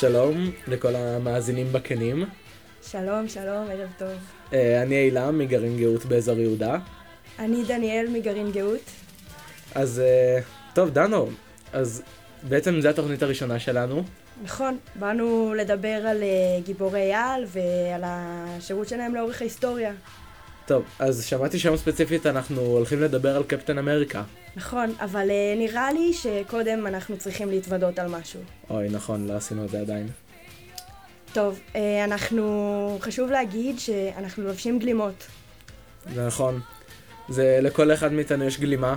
[0.00, 2.24] שלום לכל המאזינים בכנים.
[2.82, 4.08] שלום, שלום, ערב טוב.
[4.52, 6.78] אה, אני אילם מגרעין גאות באזור יהודה.
[7.38, 8.80] אני דניאל מגרעין גאות.
[9.74, 10.38] אז אה,
[10.74, 11.28] טוב, דנו,
[11.72, 12.02] אז
[12.42, 14.02] בעצם זו התוכנית הראשונה שלנו.
[14.42, 19.92] נכון, באנו לדבר על אה, גיבורי על ועל השירות שלהם לאורך ההיסטוריה.
[20.66, 24.22] טוב, אז שמעתי שהיום ספציפית אנחנו הולכים לדבר על קפטן אמריקה.
[24.56, 28.40] נכון, אבל uh, נראה לי שקודם אנחנו צריכים להתוודות על משהו.
[28.70, 30.08] אוי, נכון, לא עשינו את זה עדיין.
[31.32, 32.98] טוב, uh, אנחנו...
[33.00, 35.26] חשוב להגיד שאנחנו לובשים גלימות.
[36.14, 36.60] זה נכון.
[37.28, 38.96] זה לכל אחד מאיתנו יש גלימה.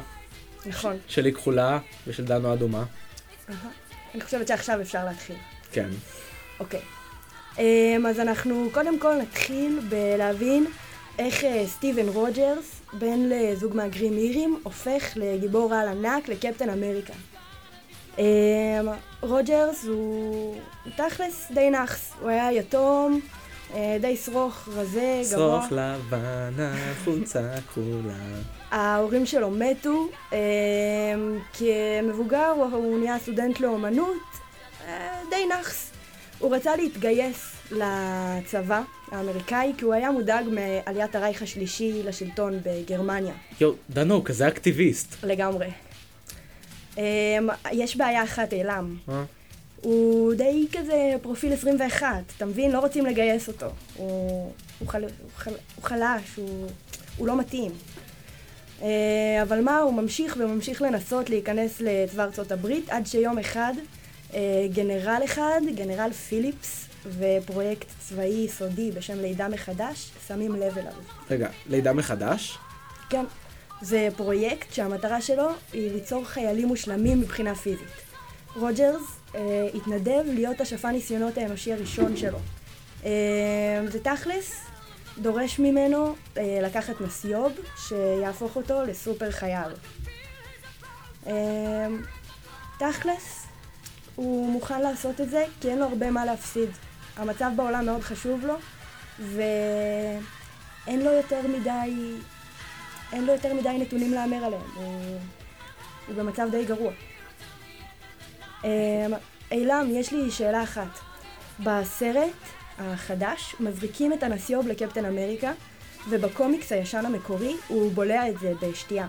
[0.66, 0.98] נכון.
[1.08, 2.84] שלי כחולה ושל דנו אדומה.
[2.84, 3.54] Uh-huh.
[4.14, 5.36] אני חושבת שעכשיו אפשר להתחיל.
[5.72, 5.90] כן.
[6.60, 6.82] אוקיי.
[7.56, 7.60] Um,
[8.10, 10.66] אז אנחנו קודם כל נתחיל בלהבין
[11.20, 17.14] איך uh, סטיבן רוג'רס, בן לזוג מהגרים אירים, הופך לגיבור על ענק, לקפטן אמריקה.
[18.16, 18.20] Um,
[19.22, 20.56] רוג'רס הוא
[20.96, 23.20] תכלס די נאחס, הוא היה יתום,
[23.72, 25.62] uh, די שרוך, רזה, גבוה.
[25.62, 28.14] שרוך לבן, החולצה כחולה.
[28.72, 30.34] ההורים שלו מתו, um,
[31.54, 34.18] כמבוגר הוא, הוא נהיה סטודנט לאומנות,
[34.82, 34.90] uh,
[35.30, 35.92] די נאחס.
[36.40, 38.82] הוא רצה להתגייס לצבא
[39.12, 43.34] האמריקאי, כי הוא היה מודאג מעליית הרייך השלישי לשלטון בגרמניה.
[43.62, 45.16] יואו, דנו, כזה אקטיביסט.
[45.24, 45.68] לגמרי.
[46.96, 47.00] Um,
[47.72, 48.54] יש בעיה אחת.
[48.54, 49.24] אה?
[49.82, 52.72] הוא די כזה פרופיל 21, אתה מבין?
[52.72, 53.68] לא רוצים לגייס אותו.
[53.96, 56.68] הוא, הוא, חל, הוא, חל, הוא חלש, הוא,
[57.18, 57.72] הוא לא מתאים.
[58.80, 58.84] Uh,
[59.42, 63.74] אבל מה, הוא ממשיך וממשיך לנסות להיכנס לצבא ארצות הברית, עד שיום אחד
[64.32, 64.34] uh,
[64.74, 70.94] גנרל אחד, גנרל פיליפס, ופרויקט צבאי סודי בשם לידה מחדש, שמים לב אליו.
[71.32, 72.58] רגע, לידה מחדש?
[73.10, 73.26] כן.
[73.82, 77.88] זה פרויקט שהמטרה שלו היא ליצור חיילים מושלמים מבחינה פיזית.
[78.56, 79.02] רוג'רס
[79.36, 82.38] אה, התנדב להיות השפן ניסיונות האנושי הראשון שלו.
[83.06, 83.12] אה,
[83.88, 84.70] זה תכלס
[85.18, 87.52] דורש ממנו אה, לקחת נסיוב
[87.88, 89.72] שיהפוך אותו לסופר חייל.
[91.28, 91.88] אה,
[92.80, 93.46] תכלס,
[94.16, 96.70] הוא מוכן לעשות את זה כי אין לו הרבה מה להפסיד.
[97.20, 98.54] המצב בעולם מאוד חשוב לו,
[99.20, 102.14] ואין לו יותר מדי,
[103.14, 104.62] אין לו יותר מדי נתונים להמר עליהם.
[104.76, 106.92] הוא, במצב די גרוע.
[108.64, 108.70] אמ,
[109.52, 111.00] אילם, יש לי שאלה אחת.
[111.60, 112.32] בסרט
[112.80, 115.52] החדש מזריקים את הנסיוב לקפטן אמריקה,
[116.10, 119.08] ובקומיקס הישן המקורי הוא בולע את זה בשתייה.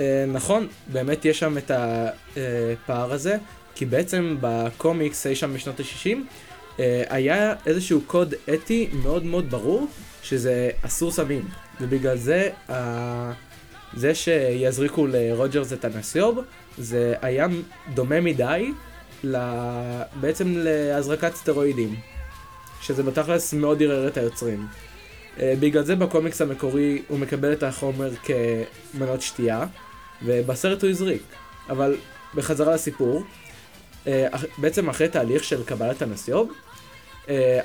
[0.00, 3.36] אה, נכון, באמת יש שם את הפער הזה,
[3.74, 6.47] כי בעצם בקומיקס אי שם בשנות ה-60, אה,
[7.08, 9.86] היה איזשהו קוד אתי מאוד מאוד ברור,
[10.22, 11.48] שזה אסור סמים.
[11.80, 12.50] ובגלל זה,
[13.94, 16.38] זה שיזריקו לרוג'רס את הנסיוב,
[16.78, 17.46] זה היה
[17.94, 18.72] דומה מדי
[20.20, 21.94] בעצם להזרקת סטרואידים.
[22.80, 24.66] שזה בתכלס מאוד ערער את היוצרים.
[25.40, 29.66] אה, בגלל זה בקומיקס המקורי הוא מקבל את החומר כמנות שתייה,
[30.22, 31.22] ובסרט הוא הזריק.
[31.68, 31.96] אבל
[32.34, 33.22] בחזרה לסיפור,
[34.06, 34.26] אה,
[34.58, 36.54] בעצם אחרי תהליך של קבלת הנסיוב, אה,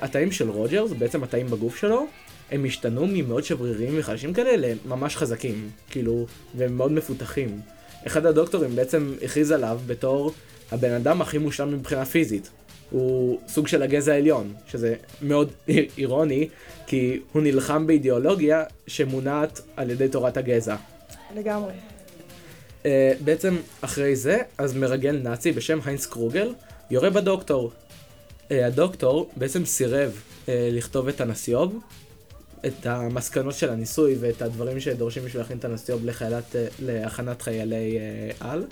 [0.01, 2.07] התאים של רוג'רס, בעצם התאים בגוף שלו,
[2.51, 6.25] הם השתנו ממאוד שבריריים וחלשים כאלה לממש חזקים, כאילו,
[6.55, 7.59] והם מאוד מפותחים.
[8.07, 10.33] אחד הדוקטורים בעצם הכריז עליו בתור
[10.71, 12.49] הבן אדם הכי מושלם מבחינה פיזית.
[12.89, 15.51] הוא סוג של הגזע העליון, שזה מאוד
[15.97, 16.49] אירוני,
[16.87, 20.75] כי הוא נלחם באידיאולוגיה שמונעת על ידי תורת הגזע.
[21.35, 21.73] לגמרי.
[22.83, 22.85] Uh,
[23.23, 26.53] בעצם אחרי זה, אז מרגל נאצי בשם היינס קרוגל
[26.91, 27.71] יורה בדוקטור.
[28.43, 31.79] Uh, הדוקטור בעצם סירב uh, לכתוב את הנסיוב,
[32.65, 37.99] את המסקנות של הניסוי ואת הדברים שדורשים בשביל להכין את הנסיוב לחיילת, להכנת חיילי
[38.39, 38.65] על.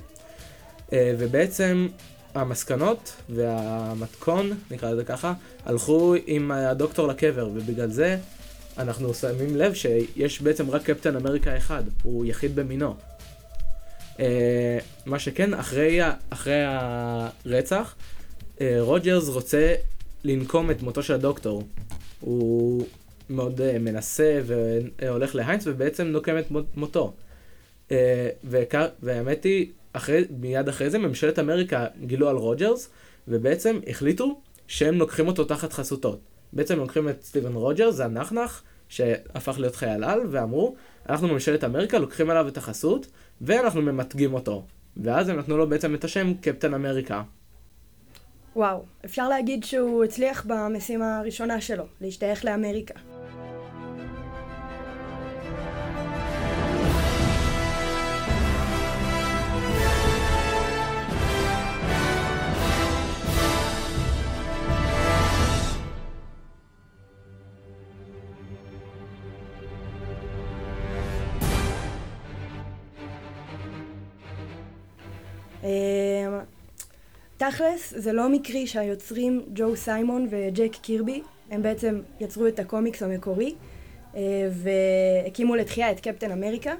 [0.94, 1.88] ובעצם
[2.36, 5.34] המסקנות והמתכון, נקרא לזה ככה,
[5.66, 8.18] הלכו עם הדוקטור לקבר, ובגלל זה
[8.78, 12.96] אנחנו שמים לב שיש בעצם רק קפטן אמריקה אחד, הוא יחיד במינו.
[15.06, 17.96] מה שכן, אחרי, אחרי הרצח,
[18.80, 19.76] רוג'רס רוצה
[20.24, 21.64] לנקום את מותו של הדוקטור.
[22.20, 22.86] הוא
[23.30, 27.14] מאוד אה, מנסה והולך להיינס ובעצם נוקם את מותו.
[27.90, 27.94] אה,
[29.02, 32.90] והאמת היא, אחרי, מיד אחרי זה ממשלת אמריקה גילו על רוג'רס,
[33.28, 36.20] ובעצם החליטו שהם לוקחים אותו תחת חסותו.
[36.54, 40.76] בעצם לוקחים את סטיבן רוג'רס, זה הנחנך, שהפך להיות חייל על, ואמרו,
[41.10, 43.08] אנחנו ממשלת אמריקה לוקחים עליו את החסות,
[43.42, 44.66] ואנחנו ממתגים אותו.
[44.98, 47.24] ואז הם נתנו לו בעצם את השם קפטן אמריקה.
[48.56, 52.94] וואו, אפשר להגיד שהוא הצליח במשימה הראשונה שלו, להשתייך לאמריקה.
[77.50, 81.22] תכלס, זה לא מקרי שהיוצרים ג'ו סיימון וג'ק קירבי,
[81.52, 83.56] הם בעצם יצרו את הקומיקס המקורי,
[84.16, 84.22] אה,
[84.52, 86.74] והקימו לתחייה את קפטן אמריקה.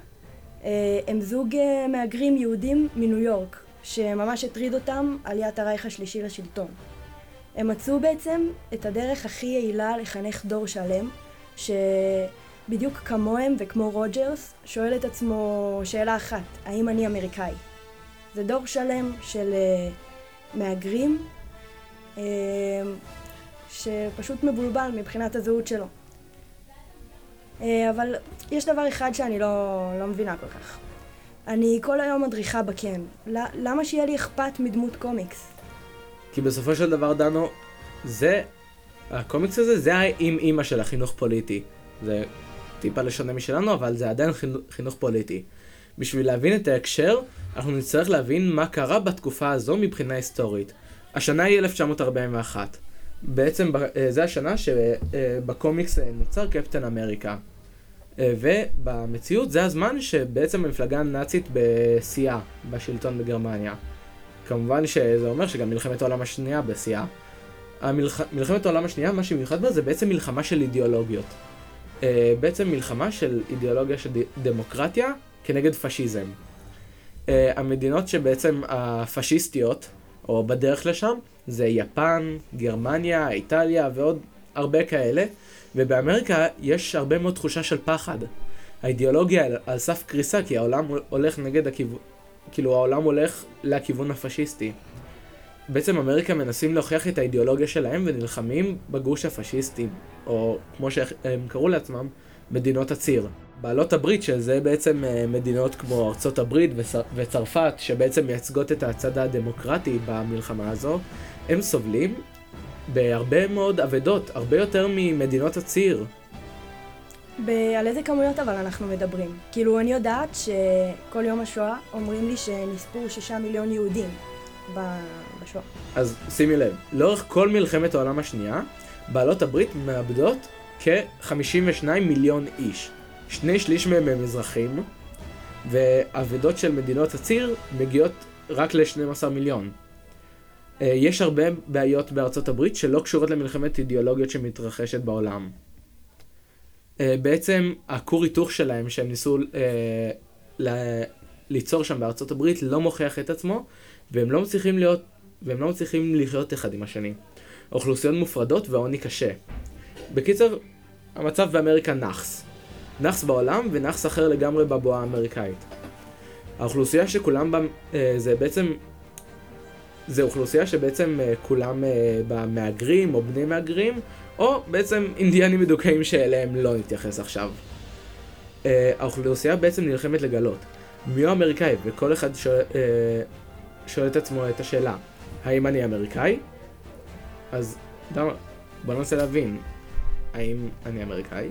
[0.64, 6.68] אה, הם זוג אה, מהגרים יהודים מניו יורק, שממש הטריד אותם עליית הרייך השלישי לשלטון.
[7.56, 11.10] הם מצאו בעצם את הדרך הכי יעילה לחנך דור שלם,
[11.56, 17.52] שבדיוק כמוהם וכמו רוג'רס, שואל את עצמו שאלה אחת, האם אני אמריקאי?
[18.34, 19.54] זה דור שלם של
[20.54, 21.18] מהגרים
[22.16, 22.20] uh,
[23.70, 25.86] שפשוט מבולבל מבחינת הזהות שלו.
[27.60, 28.14] Uh, אבל
[28.50, 30.78] יש דבר אחד שאני לא, לא מבינה כל כך.
[31.48, 33.00] אני כל היום מדריכה בקן.
[33.54, 35.52] למה שיהיה לי אכפת מדמות קומיקס?
[36.32, 37.48] כי בסופו של דבר, דנו,
[38.04, 38.42] זה,
[39.10, 41.62] הקומיקס הזה, זה האם אימא של החינוך פוליטי.
[42.04, 42.24] זה
[42.80, 45.42] טיפה לשונה משלנו, אבל זה עדיין חינוך, חינוך פוליטי.
[45.98, 47.20] בשביל להבין את ההקשר,
[47.56, 50.72] אנחנו נצטרך להבין מה קרה בתקופה הזו מבחינה היסטורית.
[51.14, 52.76] השנה היא 1941.
[53.22, 57.36] בעצם אה, זה השנה שבקומיקס אה, נוצר קפטן אמריקה.
[58.18, 62.40] אה, ובמציאות זה הזמן שבעצם המפלגה הנאצית בשיאה
[62.70, 63.74] בשלטון בגרמניה.
[64.48, 67.04] כמובן שזה אומר שגם מלחמת העולם השנייה בשיאה.
[67.80, 68.20] המלח...
[68.32, 71.24] מלחמת העולם השנייה, מה שמיוחד בה זה בעצם מלחמה של אידיאולוגיות.
[72.40, 74.10] בעצם מלחמה של אידיאולוגיה של
[74.42, 75.12] דמוקרטיה
[75.44, 76.24] כנגד פשיזם.
[77.26, 79.88] Uh, המדינות שבעצם הפשיסטיות,
[80.28, 81.14] או בדרך לשם,
[81.46, 84.18] זה יפן, גרמניה, איטליה ועוד
[84.54, 85.24] הרבה כאלה,
[85.76, 88.18] ובאמריקה יש הרבה מאוד תחושה של פחד.
[88.82, 91.98] האידיאולוגיה על סף קריסה כי העולם הולך נגד הכיוון,
[92.52, 94.72] כאילו העולם הולך לכיוון הפשיסטי.
[95.68, 99.86] בעצם אמריקה מנסים להוכיח את האידיאולוגיה שלהם ונלחמים בגוש הפשיסטי,
[100.26, 102.08] או כמו שהם קראו לעצמם,
[102.50, 103.28] מדינות הציר.
[103.62, 106.70] בעלות הברית, שזה בעצם אה, מדינות כמו ארצות הברית
[107.14, 110.98] וצרפת, שבעצם מייצגות את הצד הדמוקרטי במלחמה הזו,
[111.48, 112.14] הם סובלים
[112.92, 116.04] בהרבה מאוד אבדות, הרבה יותר ממדינות הציר.
[117.78, 119.36] על איזה כמויות אבל אנחנו מדברים?
[119.52, 124.08] כאילו, אני יודעת שכל יום השואה אומרים לי שנספו שישה מיליון יהודים
[125.42, 125.64] בשואה.
[125.96, 128.60] אז שימי לב, לאורך כל מלחמת העולם השנייה,
[129.08, 130.38] בעלות הברית מאבדות
[130.80, 132.90] כ-52 מיליון איש.
[133.32, 134.82] שני שליש מהם הם אזרחים,
[135.70, 138.12] ואבדות של מדינות הציר מגיעות
[138.50, 139.70] רק ל-12 מיליון.
[140.82, 145.50] אה, יש הרבה בעיות בארצות הברית שלא קשורות למלחמת אידיאולוגיות שמתרחשת בעולם.
[147.00, 149.38] אה, בעצם הכור היתוך שלהם שהם ניסו
[150.60, 151.02] אה,
[151.50, 153.66] ליצור שם בארצות הברית לא מוכיח את עצמו
[154.10, 155.02] והם לא מצליחים להיות
[155.42, 157.14] והם לא מצליחים לחיות אחד עם השני.
[157.72, 159.30] אוכלוסיות מופרדות והעוני קשה.
[160.14, 160.58] בקיצר,
[161.14, 162.51] המצב באמריקה נאחס.
[163.02, 165.64] נאחס בעולם ונאחס אחר לגמרי בבועה האמריקאית.
[166.58, 167.60] האוכלוסייה שכולם בה,
[167.94, 168.72] אה, זה בעצם,
[170.08, 171.84] זה אוכלוסייה שבעצם כולם
[172.28, 174.00] בה מהגרים או בני מהגרים,
[174.38, 177.50] או בעצם אינדיאנים מדוכאים שאליהם לא נתייחס עכשיו.
[178.98, 180.58] האוכלוסייה בעצם נלחמת לגלות
[181.06, 182.62] מי הוא אמריקאי, וכל אחד שואל,
[183.86, 184.96] שואל את עצמו את השאלה,
[185.44, 186.38] האם אני אמריקאי?
[187.52, 187.76] אז
[188.84, 189.58] בוא ננסה להבין,
[190.34, 191.48] האם אני אמריקאי?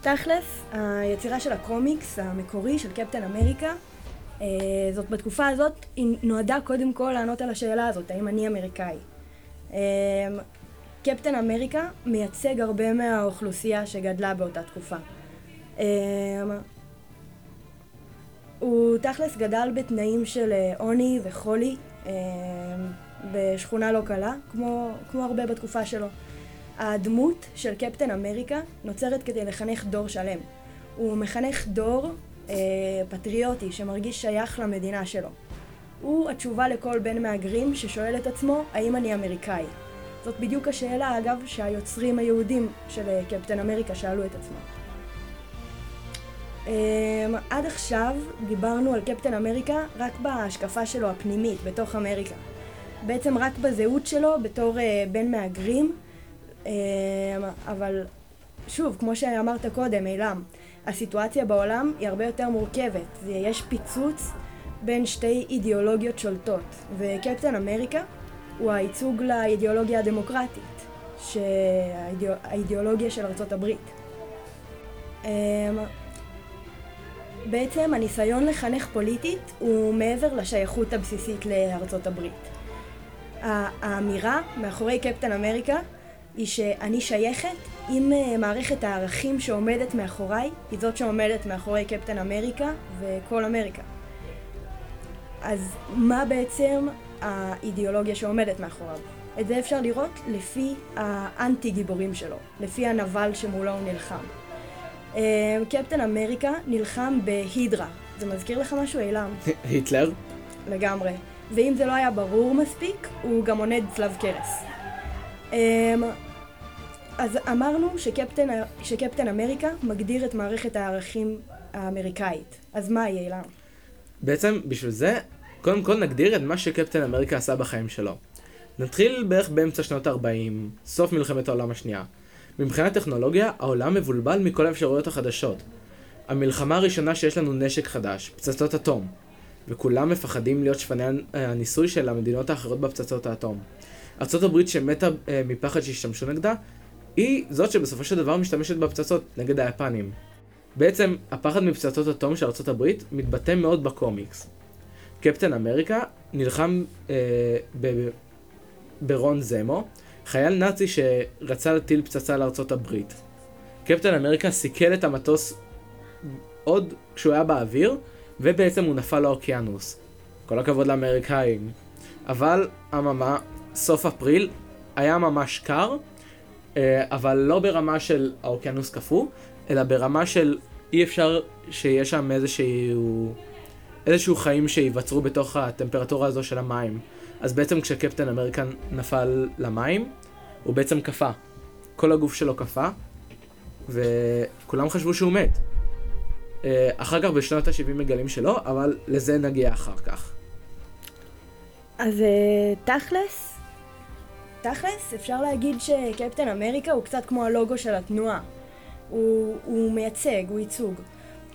[0.00, 3.72] תכלס, היצירה של הקומיקס המקורי של קפטן אמריקה,
[4.38, 4.42] uh,
[4.94, 8.96] זאת בתקופה הזאת, היא נועדה קודם כל לענות על השאלה הזאת, האם אני אמריקאי.
[9.70, 9.74] Uh,
[11.04, 14.96] קפטן אמריקה מייצג הרבה מהאוכלוסייה שגדלה באותה תקופה.
[15.78, 15.84] אמ,
[18.58, 21.76] הוא תכלס גדל בתנאים של אה, עוני וחולי
[23.32, 26.06] בשכונה לא קלה, כמו, כמו הרבה בתקופה שלו.
[26.78, 30.38] הדמות של קפטן אמריקה נוצרת כדי לחנך דור שלם.
[30.96, 32.10] הוא מחנך דור
[32.48, 32.54] אה,
[33.08, 35.28] פטריוטי שמרגיש שייך למדינה שלו.
[36.00, 39.64] הוא התשובה לכל בן מהגרים ששואל את עצמו האם אני אמריקאי.
[40.24, 44.80] זאת בדיוק השאלה, אגב, שהיוצרים היהודים של אה, קפטן אמריקה שאלו את עצמם.
[46.66, 46.70] Um,
[47.50, 48.16] עד עכשיו
[48.48, 52.34] דיברנו על קפטן אמריקה רק בהשקפה שלו הפנימית, בתוך אמריקה.
[53.06, 54.80] בעצם רק בזהות שלו בתור uh,
[55.12, 55.92] בן מהגרים,
[57.66, 58.04] אבל
[58.68, 60.42] שוב, כמו שאמרת קודם, אילם,
[60.86, 63.18] הסיטואציה בעולם היא הרבה יותר מורכבת.
[63.26, 64.30] יש פיצוץ
[64.82, 68.02] בין שתי אידיאולוגיות שולטות, וקפטן אמריקה
[68.58, 70.86] הוא הייצוג לאידיאולוגיה הדמוקרטית,
[71.18, 73.90] שהאידיאולוגיה של ארצות הברית.
[75.24, 75.30] אמ,
[77.50, 82.32] בעצם הניסיון לחנך פוליטית הוא מעבר לשייכות הבסיסית לארצות הברית.
[83.42, 85.78] האמירה מאחורי קפטן אמריקה
[86.36, 87.56] היא שאני שייכת
[87.90, 92.70] אם אה, מערכת הערכים שעומדת מאחוריי היא זאת שעומדת מאחורי קפטן אמריקה
[93.00, 93.82] וכל אמריקה.
[95.42, 96.88] אז מה בעצם
[97.20, 98.98] האידיאולוגיה שעומדת מאחוריו.
[99.40, 104.24] את זה אפשר לראות לפי האנטי גיבורים שלו, לפי הנבל שמולו הוא נלחם.
[105.16, 107.86] אה, קפטן אמריקה נלחם בהידרה.
[108.18, 109.30] זה מזכיר לך משהו, אילם?
[109.64, 110.10] היטלר?
[110.68, 111.12] לגמרי.
[111.50, 114.69] ואם זה לא היה ברור מספיק, הוא גם עונד צלב קרס.
[115.52, 116.02] אמ,
[117.18, 118.48] אז אמרנו שקפטן,
[118.82, 121.38] שקפטן אמריקה מגדיר את מערכת הערכים
[121.72, 122.60] האמריקאית.
[122.72, 123.42] אז מה יהיה אילם?
[124.22, 125.18] בעצם בשביל זה,
[125.60, 128.16] קודם כל נגדיר את מה שקפטן אמריקה עשה בחיים שלו.
[128.78, 130.26] נתחיל בערך באמצע שנות ה-40,
[130.86, 132.04] סוף מלחמת העולם השנייה.
[132.58, 135.62] מבחינת טכנולוגיה, העולם מבולבל מכל האפשרויות החדשות.
[136.28, 139.06] המלחמה הראשונה שיש לנו נשק חדש, פצצות אטום.
[139.68, 143.58] וכולם מפחדים להיות שפני הניסוי של המדינות האחרות בפצצות האטום.
[144.20, 146.54] ארה"ב שמתה אה, מפחד שישתמשו נגדה,
[147.16, 150.10] היא זאת שבסופו של דבר משתמשת בפצצות נגד היפנים.
[150.76, 154.46] בעצם, הפחד מפצצות אטום של ארה"ב מתבטא מאוד בקומיקס.
[155.20, 156.00] קפטן אמריקה
[156.32, 157.14] נלחם אה,
[157.80, 158.08] ב-
[159.00, 159.88] ברון זמו,
[160.26, 163.14] חייל נאצי שרצה להטיל פצצה לארצות הברית.
[163.84, 165.54] קפטן אמריקה סיכל את המטוס
[166.64, 167.96] עוד כשהוא היה באוויר,
[168.40, 170.00] ובעצם הוא נפל לאוקיינוס.
[170.46, 171.70] כל הכבוד לאמריקאים.
[172.26, 173.38] אבל, אממה,
[173.74, 174.50] סוף אפריל
[174.96, 175.96] היה ממש קר,
[176.76, 179.26] אה, אבל לא ברמה של האוקיינוס קפוא,
[179.70, 180.58] אלא ברמה של
[180.92, 183.34] אי אפשר שיש שם איזשהו,
[184.06, 187.00] איזשהו חיים שייווצרו בתוך הטמפרטורה הזו של המים.
[187.40, 190.10] אז בעצם כשקפטן אמריקן נפל למים,
[190.64, 191.30] הוא בעצם קפא.
[191.96, 192.90] כל הגוף שלו קפא,
[193.88, 195.58] וכולם חשבו שהוא מת.
[196.64, 200.32] אה, אחר כך בשנות ה-70 מגלים שלא, אבל לזה נגיע אחר כך.
[201.98, 203.49] אז אה, תכלס,
[204.62, 208.40] תכלס אפשר להגיד שקפטן אמריקה הוא קצת כמו הלוגו של התנועה.
[209.10, 210.94] הוא, הוא מייצג, הוא ייצוג.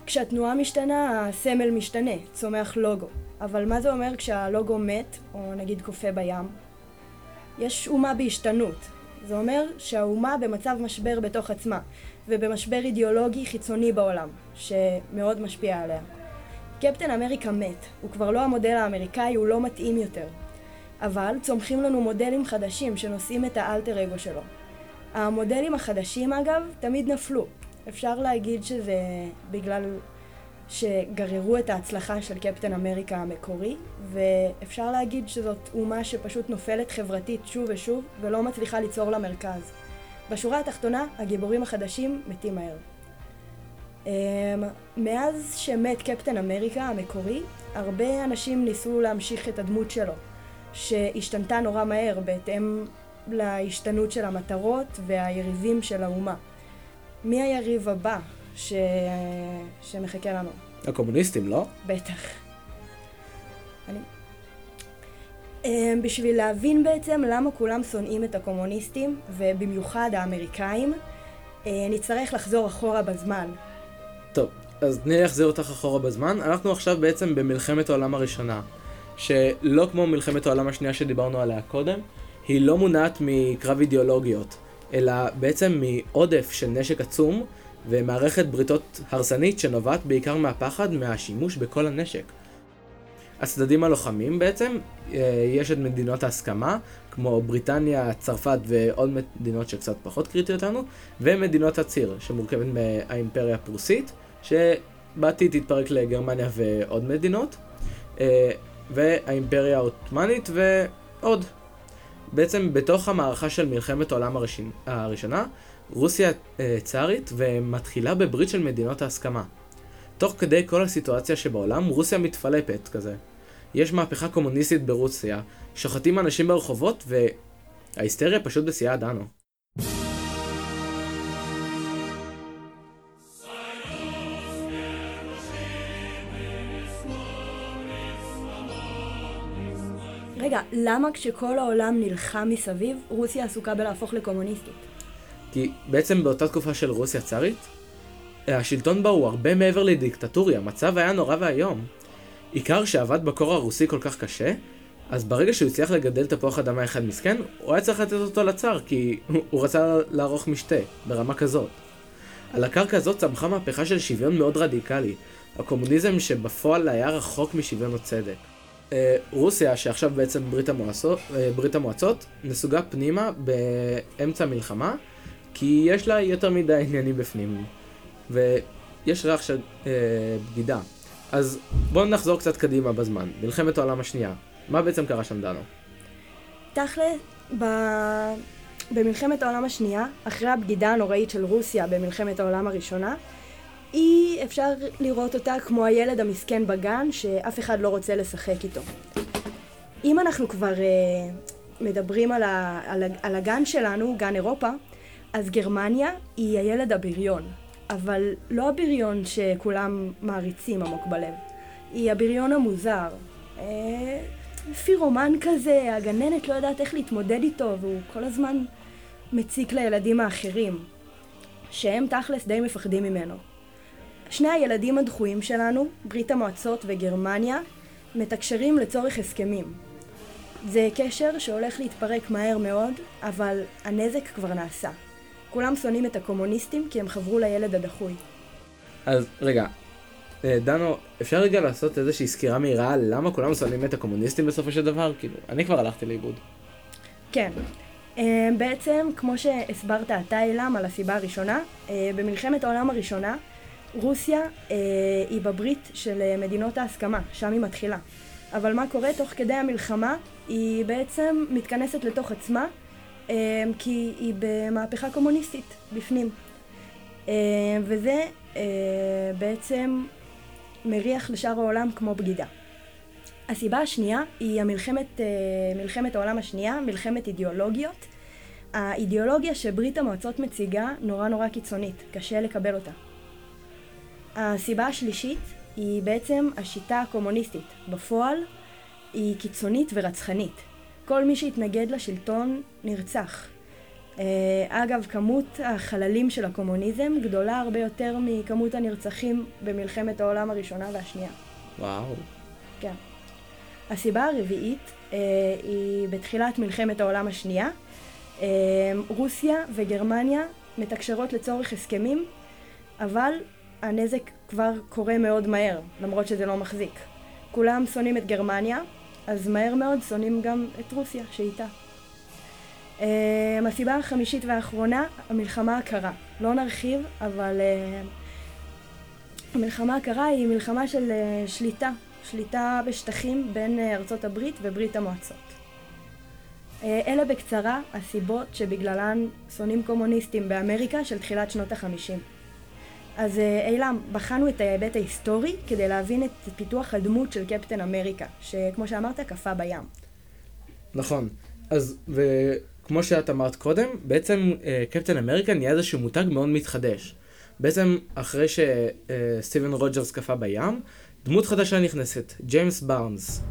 [0.06, 3.06] כשהתנועה משתנה, הסמל משתנה, צומח לוגו.
[3.40, 6.48] אבל מה זה אומר כשהלוגו מת, או נגיד קופא בים?
[7.58, 8.88] יש אומה בהשתנות.
[9.26, 11.80] זה אומר שהאומה במצב משבר בתוך עצמה,
[12.28, 16.00] ובמשבר אידיאולוגי חיצוני בעולם, שמאוד משפיע עליה.
[16.80, 20.26] קפטן אמריקה מת, הוא כבר לא המודל האמריקאי, הוא לא מתאים יותר.
[21.02, 24.40] אבל צומחים לנו מודלים חדשים שנושאים את האלטר אגו שלו.
[25.14, 27.46] המודלים החדשים אגב תמיד נפלו.
[27.88, 29.00] אפשר להגיד שזה
[29.50, 29.84] בגלל
[30.68, 33.76] שגררו את ההצלחה של קפטן אמריקה המקורי,
[34.12, 39.72] ואפשר להגיד שזאת אומה שפשוט נופלת חברתית שוב ושוב, ולא מצליחה ליצור לה מרכז.
[40.30, 42.76] בשורה התחתונה, הגיבורים החדשים מתים מהר.
[44.06, 44.12] אמ,
[44.96, 47.42] מאז שמת קפטן אמריקה המקורי,
[47.74, 50.12] הרבה אנשים ניסו להמשיך את הדמות שלו,
[50.76, 52.84] שהשתנתה נורא מהר בהתאם
[53.30, 56.34] להשתנות של המטרות והיריבים של האומה.
[57.24, 58.18] מי היריב הבא
[58.56, 58.72] ש...
[59.82, 60.50] שמחכה לנו?
[60.86, 61.66] הקומוניסטים, לא?
[61.86, 62.20] בטח.
[63.88, 63.98] אני...
[65.64, 70.94] אמ, בשביל להבין בעצם למה כולם שונאים את הקומוניסטים, ובמיוחד האמריקאים,
[71.66, 73.50] אה, נצטרך לחזור אחורה בזמן.
[74.32, 76.42] טוב, אז תני לי להחזיר אותך אחורה בזמן.
[76.42, 78.60] אנחנו עכשיו בעצם במלחמת העולם הראשונה,
[79.16, 81.98] שלא כמו מלחמת העולם השנייה שדיברנו עליה קודם,
[82.48, 84.56] היא לא מונעת מקרב אידיאולוגיות,
[84.94, 87.44] אלא בעצם מעודף של נשק עצום
[87.88, 92.22] ומערכת בריתות הרסנית שנובעת בעיקר מהפחד מהשימוש בכל הנשק.
[93.40, 94.78] הצדדים הלוחמים בעצם,
[95.12, 96.78] אה, יש את מדינות ההסכמה,
[97.10, 100.82] כמו בריטניה, צרפת ועוד מדינות שקצת פחות קריטיות לנו,
[101.20, 107.56] ומדינות הציר, שמורכבת מהאימפריה הפרוסית, שבעתיד תתפרק לגרמניה ועוד מדינות,
[108.20, 108.50] אה,
[108.90, 111.44] והאימפריה העות'מאנית ועוד.
[112.32, 114.36] בעצם בתוך המערכה של מלחמת העולם
[114.86, 115.44] הראשונה,
[115.90, 119.44] רוסיה אה, צארית ומתחילה בברית של מדינות ההסכמה.
[120.18, 123.14] תוך כדי כל הסיטואציה שבעולם, רוסיה מתפלפת כזה.
[123.74, 125.40] יש מהפכה קומוניסטית ברוסיה,
[125.74, 127.04] שוחטים אנשים ברחובות
[127.96, 129.45] וההיסטריה פשוט בשיאה דנו.
[140.72, 144.74] למה כשכל העולם נלחם מסביב, רוסיה עסוקה בלהפוך לקומוניסטית?
[145.52, 147.58] כי בעצם באותה תקופה של רוסיה צארית,
[148.48, 151.84] השלטון בה הוא הרבה מעבר לדיקטטורי, המצב היה נורא ואיום.
[152.52, 154.52] עיקר שעבד בקור הרוסי כל כך קשה,
[155.10, 158.80] אז ברגע שהוא הצליח לגדל תפוח אדמה אחד מסכן, הוא היה צריך לתת אותו לצאר,
[158.80, 159.18] כי
[159.50, 161.68] הוא רצה לערוך משתה, ברמה כזאת.
[162.52, 165.14] על הקרקע הזאת צמחה מהפכה של שוויון מאוד רדיקלי,
[165.58, 168.36] הקומוניזם שבפועל היה רחוק משוויון או צדק.
[168.92, 174.94] אה, רוסיה, שעכשיו בעצם ברית המועצות, אה, ברית המועצות, נסוגה פנימה באמצע המלחמה,
[175.54, 177.64] כי יש לה יותר מדי עניינים בפנים,
[178.30, 179.92] ויש ריח של אה,
[180.52, 180.78] בגידה.
[181.32, 181.58] אז
[181.92, 184.32] בואו נחזור קצת קדימה בזמן, מלחמת העולם השנייה.
[184.68, 185.60] מה בעצם קרה שם דנו?
[186.72, 187.20] תכל'ס,
[187.58, 187.64] ב...
[188.90, 193.14] במלחמת העולם השנייה, אחרי הבגידה הנוראית של רוסיה במלחמת העולם הראשונה,
[193.94, 194.68] אי אפשר
[195.00, 198.80] לראות אותה כמו הילד המסכן בגן שאף אחד לא רוצה לשחק איתו.
[200.04, 204.70] אם אנחנו כבר uh, מדברים על, ה, על, ה, על הגן שלנו, גן אירופה,
[205.32, 207.42] אז גרמניה היא הילד הבריון,
[207.90, 211.34] אבל לא הבריון שכולם מעריצים עמוק בלב,
[211.92, 213.08] היא הבריון המוזר.
[213.58, 214.22] אה,
[214.84, 218.64] פירומן כזה, הגננת לא יודעת איך להתמודד איתו, והוא כל הזמן
[219.32, 220.78] מציק לילדים האחרים,
[221.70, 223.34] שהם תכלס די מפחדים ממנו.
[224.30, 227.60] שני הילדים הדחויים שלנו, ברית המועצות וגרמניה,
[228.14, 229.72] מתקשרים לצורך הסכמים.
[230.68, 234.90] זה קשר שהולך להתפרק מהר מאוד, אבל הנזק כבר נעשה.
[235.50, 238.12] כולם שונאים את הקומוניסטים כי הם חברו לילד הדחוי.
[239.06, 239.66] אז רגע,
[240.44, 244.72] אה, דנו, אפשר רגע לעשות איזושהי סקירה מהירה על למה כולם שונאים את הקומוניסטים בסופו
[244.72, 245.12] של דבר?
[245.18, 246.34] כאילו, אני כבר הלכתי לאיבוד.
[247.32, 247.50] כן.
[248.18, 251.60] אה, בעצם, כמו שהסברת אתה, אילם, על הסיבה הראשונה,
[251.90, 253.36] אה, במלחמת העולם הראשונה,
[254.02, 254.40] רוסיה
[255.30, 257.98] היא בברית של מדינות ההסכמה, שם היא מתחילה.
[258.52, 260.16] אבל מה קורה תוך כדי המלחמה?
[260.48, 262.66] היא בעצם מתכנסת לתוך עצמה,
[263.78, 266.30] כי היא במהפכה קומוניסטית בפנים.
[267.82, 268.24] וזה
[269.38, 270.04] בעצם
[270.84, 272.46] מריח לשאר העולם כמו בגידה.
[273.48, 275.24] הסיבה השנייה היא המלחמת, אה,
[275.76, 278.06] מלחמת העולם השנייה, מלחמת אידיאולוגיות.
[278.72, 283.05] האידיאולוגיה שברית המועצות מציגה נורא נורא קיצונית, קשה לקבל אותה.
[284.36, 285.38] הסיבה השלישית
[285.76, 287.66] היא בעצם השיטה הקומוניסטית.
[287.88, 288.38] בפועל
[289.12, 290.60] היא קיצונית ורצחנית.
[291.04, 293.46] כל מי שהתנגד לשלטון נרצח.
[294.18, 294.24] אה,
[294.68, 301.30] אגב, כמות החללים של הקומוניזם גדולה הרבה יותר מכמות הנרצחים במלחמת העולם הראשונה והשנייה.
[301.78, 302.14] וואו.
[302.80, 302.94] כן.
[303.90, 305.18] הסיבה הרביעית אה,
[305.62, 307.68] היא בתחילת מלחמת העולם השנייה.
[308.42, 308.46] אה,
[309.08, 310.42] רוסיה וגרמניה
[310.78, 312.24] מתקשרות לצורך הסכמים,
[313.00, 313.32] אבל
[313.82, 316.92] הנזק כבר קורה מאוד מהר, למרות שזה לא מחזיק.
[317.50, 318.78] כולם שונאים את גרמניה,
[319.26, 321.66] אז מהר מאוד שונאים גם את רוסיה שאיתה.
[322.98, 323.02] Uh,
[323.68, 326.12] הסיבה החמישית והאחרונה, המלחמה הקרה.
[326.40, 328.06] לא נרחיב, אבל uh,
[329.54, 331.90] המלחמה הקרה היא מלחמה של uh, שליטה,
[332.30, 335.36] שליטה בשטחים בין uh, ארצות הברית וברית המועצות.
[336.82, 342.18] Uh, אלה בקצרה הסיבות שבגללן שונאים קומוניסטים באמריקה של תחילת שנות החמישים.
[343.16, 348.88] אז אילם, בחנו את ההיבט ההיסטורי כדי להבין את פיתוח הדמות של קפטן אמריקה, שכמו
[348.88, 349.82] שאמרת, קפא בים.
[350.94, 351.28] נכון.
[351.70, 352.22] אז, ו...
[352.86, 357.14] כמו שאת אמרת קודם, בעצם אה, קפטן אמריקה נהיה איזשהו מותג מאוד מתחדש.
[357.60, 360.80] בעצם אחרי שסטיבן אה, רוג'רס קפא בים,
[361.24, 363.42] דמות חדשה נכנסת, ג'יימס בארנס.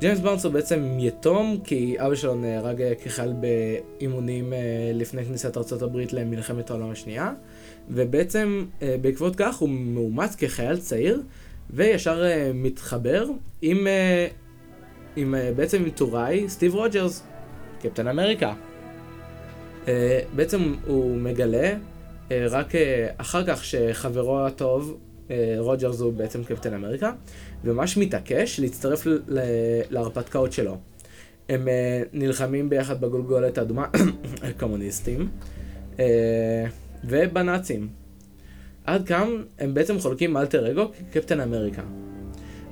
[0.00, 4.58] ג'יימס בארנס הוא בעצם יתום, כי אבא שלו נהרג אה, כחייל באימונים אה,
[4.94, 7.32] לפני כניסת ארה"ב למלחמת העולם השנייה,
[7.90, 11.22] ובעצם אה, בעקבות כך הוא מאומץ כחייל צעיר,
[11.70, 13.26] וישר מתחבר
[13.62, 13.86] עם,
[15.16, 17.22] עם בעצם עם טוראי סטיב רוג'רס,
[17.80, 18.54] קפטן אמריקה.
[20.36, 21.72] בעצם הוא מגלה
[22.30, 22.72] רק
[23.16, 24.98] אחר כך שחברו הטוב,
[25.58, 27.12] רוג'רס הוא בעצם קפטן אמריקה,
[27.64, 29.06] וממש מתעקש להצטרף
[29.90, 30.76] להרפתקאות שלו.
[31.48, 33.86] הם אה, נלחמים ביחד בגולגולת האדומה,
[34.48, 35.28] הקומוניסטים,
[35.96, 36.00] אה,
[37.04, 37.88] ובנאצים.
[38.84, 41.82] עד כאן הם בעצם חולקים אלטר אגו כקפטן אמריקה.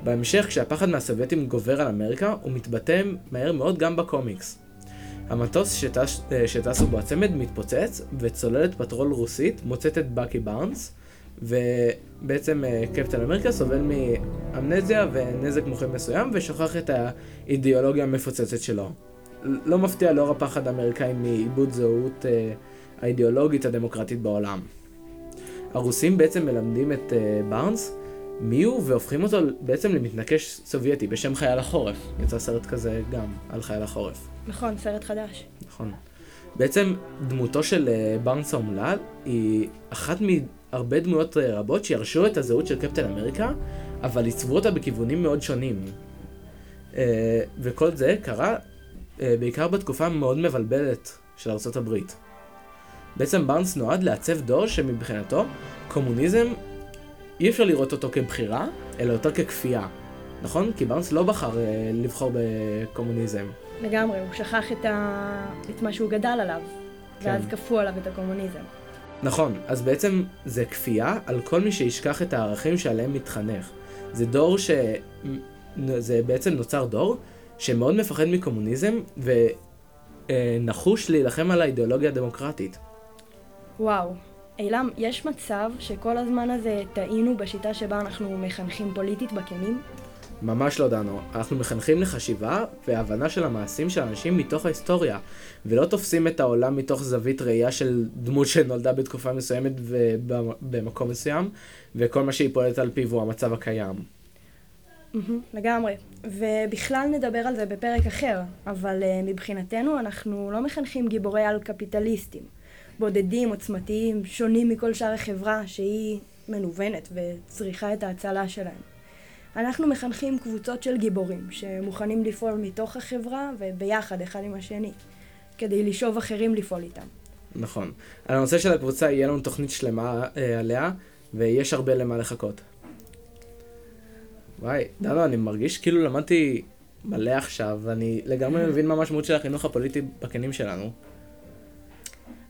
[0.04, 4.58] בהמשך, כשהפחד מהסובייטים גובר על אמריקה, הוא מתבטא מהר מאוד גם בקומיקס.
[5.28, 10.92] המטוס שטס, אה, שטסו בו הצמד מתפוצץ, וצוללת פטרול רוסית מוצאת את בקי בארנס,
[11.42, 18.90] ובעצם אה, קפטן אמריקה סובל מאמנזיה ונזק מוחי מסוים ושוכח את האידיאולוגיה המפוצצת שלו.
[19.42, 22.52] לא מפתיע לאור הפחד האמריקאי מאיבוד זהות אה,
[23.00, 24.60] האידיאולוגית הדמוקרטית בעולם.
[25.74, 27.96] הרוסים בעצם מלמדים את אה, בארנס
[28.40, 31.96] מי הוא והופכים אותו בעצם למתנקש סובייטי בשם חייל החורף.
[32.22, 34.28] יצא סרט כזה גם על חייל החורף.
[34.46, 35.46] נכון, סרט חדש.
[35.66, 35.92] נכון.
[36.56, 36.94] בעצם
[37.28, 37.88] דמותו של
[38.24, 40.20] בארנס האומלל היא אחת
[40.72, 43.52] הרבה דמויות רבות שירשו את הזהות של קפטן אמריקה,
[44.02, 45.84] אבל עיצבו אותה בכיוונים מאוד שונים.
[46.96, 48.56] אה, וכל זה קרה
[49.20, 52.16] אה, בעיקר בתקופה מאוד מבלבלת של ארצות הברית.
[53.16, 55.44] בעצם בארנס נועד לעצב דור שמבחינתו
[55.88, 56.46] קומוניזם
[57.40, 58.66] אי אפשר לראות אותו כבחירה,
[59.00, 59.86] אלא יותר ככפייה.
[60.42, 60.72] נכון?
[60.76, 63.46] כי בארנס לא בחר אה, לבחור בקומוניזם.
[63.82, 65.46] לגמרי, הוא שכח את, ה...
[65.70, 66.60] את מה שהוא גדל עליו,
[67.20, 67.30] כן.
[67.30, 68.62] ואז כפו עליו את הקומוניזם.
[69.22, 73.70] נכון, אז בעצם זה כפייה על כל מי שישכח את הערכים שעליהם מתחנך.
[74.12, 74.70] זה דור ש...
[75.98, 77.16] זה בעצם נוצר דור
[77.58, 78.94] שמאוד מפחד מקומוניזם
[80.28, 82.78] ונחוש להילחם על האידיאולוגיה הדמוקרטית.
[83.80, 84.14] וואו,
[84.58, 89.82] אילם, יש מצב שכל הזמן הזה טעינו בשיטה שבה אנחנו מחנכים פוליטית בכנים?
[90.42, 91.20] ממש לא דנו.
[91.34, 95.18] אנחנו מחנכים לחשיבה והבנה של המעשים של אנשים מתוך ההיסטוריה,
[95.66, 101.50] ולא תופסים את העולם מתוך זווית ראייה של דמות שנולדה בתקופה מסוימת ובמקום מסוים,
[101.96, 103.94] וכל מה שהיא פועלת על פיו הוא המצב הקיים.
[105.54, 105.96] לגמרי.
[106.24, 112.42] ובכלל נדבר על זה בפרק אחר, אבל uh, מבחינתנו אנחנו לא מחנכים גיבורי על קפיטליסטים.
[112.98, 118.97] בודדים, עוצמתיים, שונים מכל שאר החברה שהיא מנוונת וצריכה את ההצלה שלהם.
[119.58, 124.92] אנחנו מחנכים קבוצות של גיבורים שמוכנים לפעול מתוך החברה וביחד אחד עם השני,
[125.58, 127.06] כדי לשאוב אחרים לפעול איתם.
[127.56, 127.92] נכון.
[128.28, 130.90] על הנושא של הקבוצה יהיה לנו תוכנית שלמה אה, עליה,
[131.34, 132.60] ויש הרבה למה לחכות.
[134.58, 136.62] וואי, דנו, אני מרגיש כאילו למדתי
[137.04, 140.90] מלא עכשיו, ואני לגמרי מבין מה המשמעות של החינוך הפוליטי בקנים שלנו.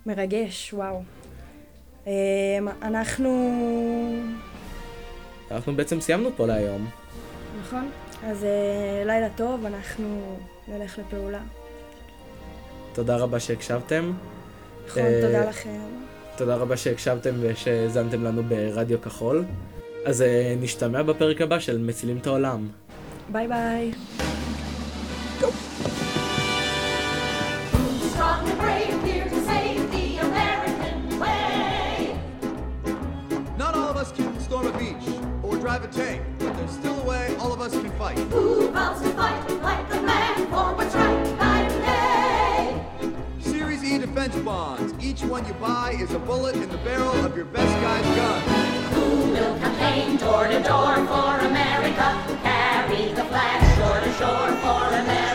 [0.06, 1.02] מרגש, וואו.
[2.06, 2.12] אמ,
[2.82, 3.58] אנחנו...
[5.50, 6.88] אנחנו בעצם סיימנו פה להיום.
[7.60, 7.90] נכון?
[8.24, 10.36] אז אה, לילה טוב, אנחנו
[10.68, 11.40] נלך לפעולה.
[12.92, 14.12] תודה רבה שהקשבתם.
[14.86, 15.80] נכון, אה, תודה לכם.
[16.36, 19.44] תודה רבה שהקשבתם ושהאזנתם לנו ברדיו כחול.
[20.04, 22.68] אז אה, נשתמע בפרק הבא של מצילים את העולם.
[23.32, 23.92] ביי ביי.
[38.08, 38.18] Fight.
[38.32, 41.68] Who vows to fight like a man for what's right and
[43.00, 43.50] day?
[43.50, 44.94] Series E defense bonds.
[45.04, 48.42] Each one you buy is a bullet in the barrel of your best guy's gun.
[48.94, 52.38] Who will campaign door to door for America?
[52.42, 55.27] Carry the flag shore to shore for America.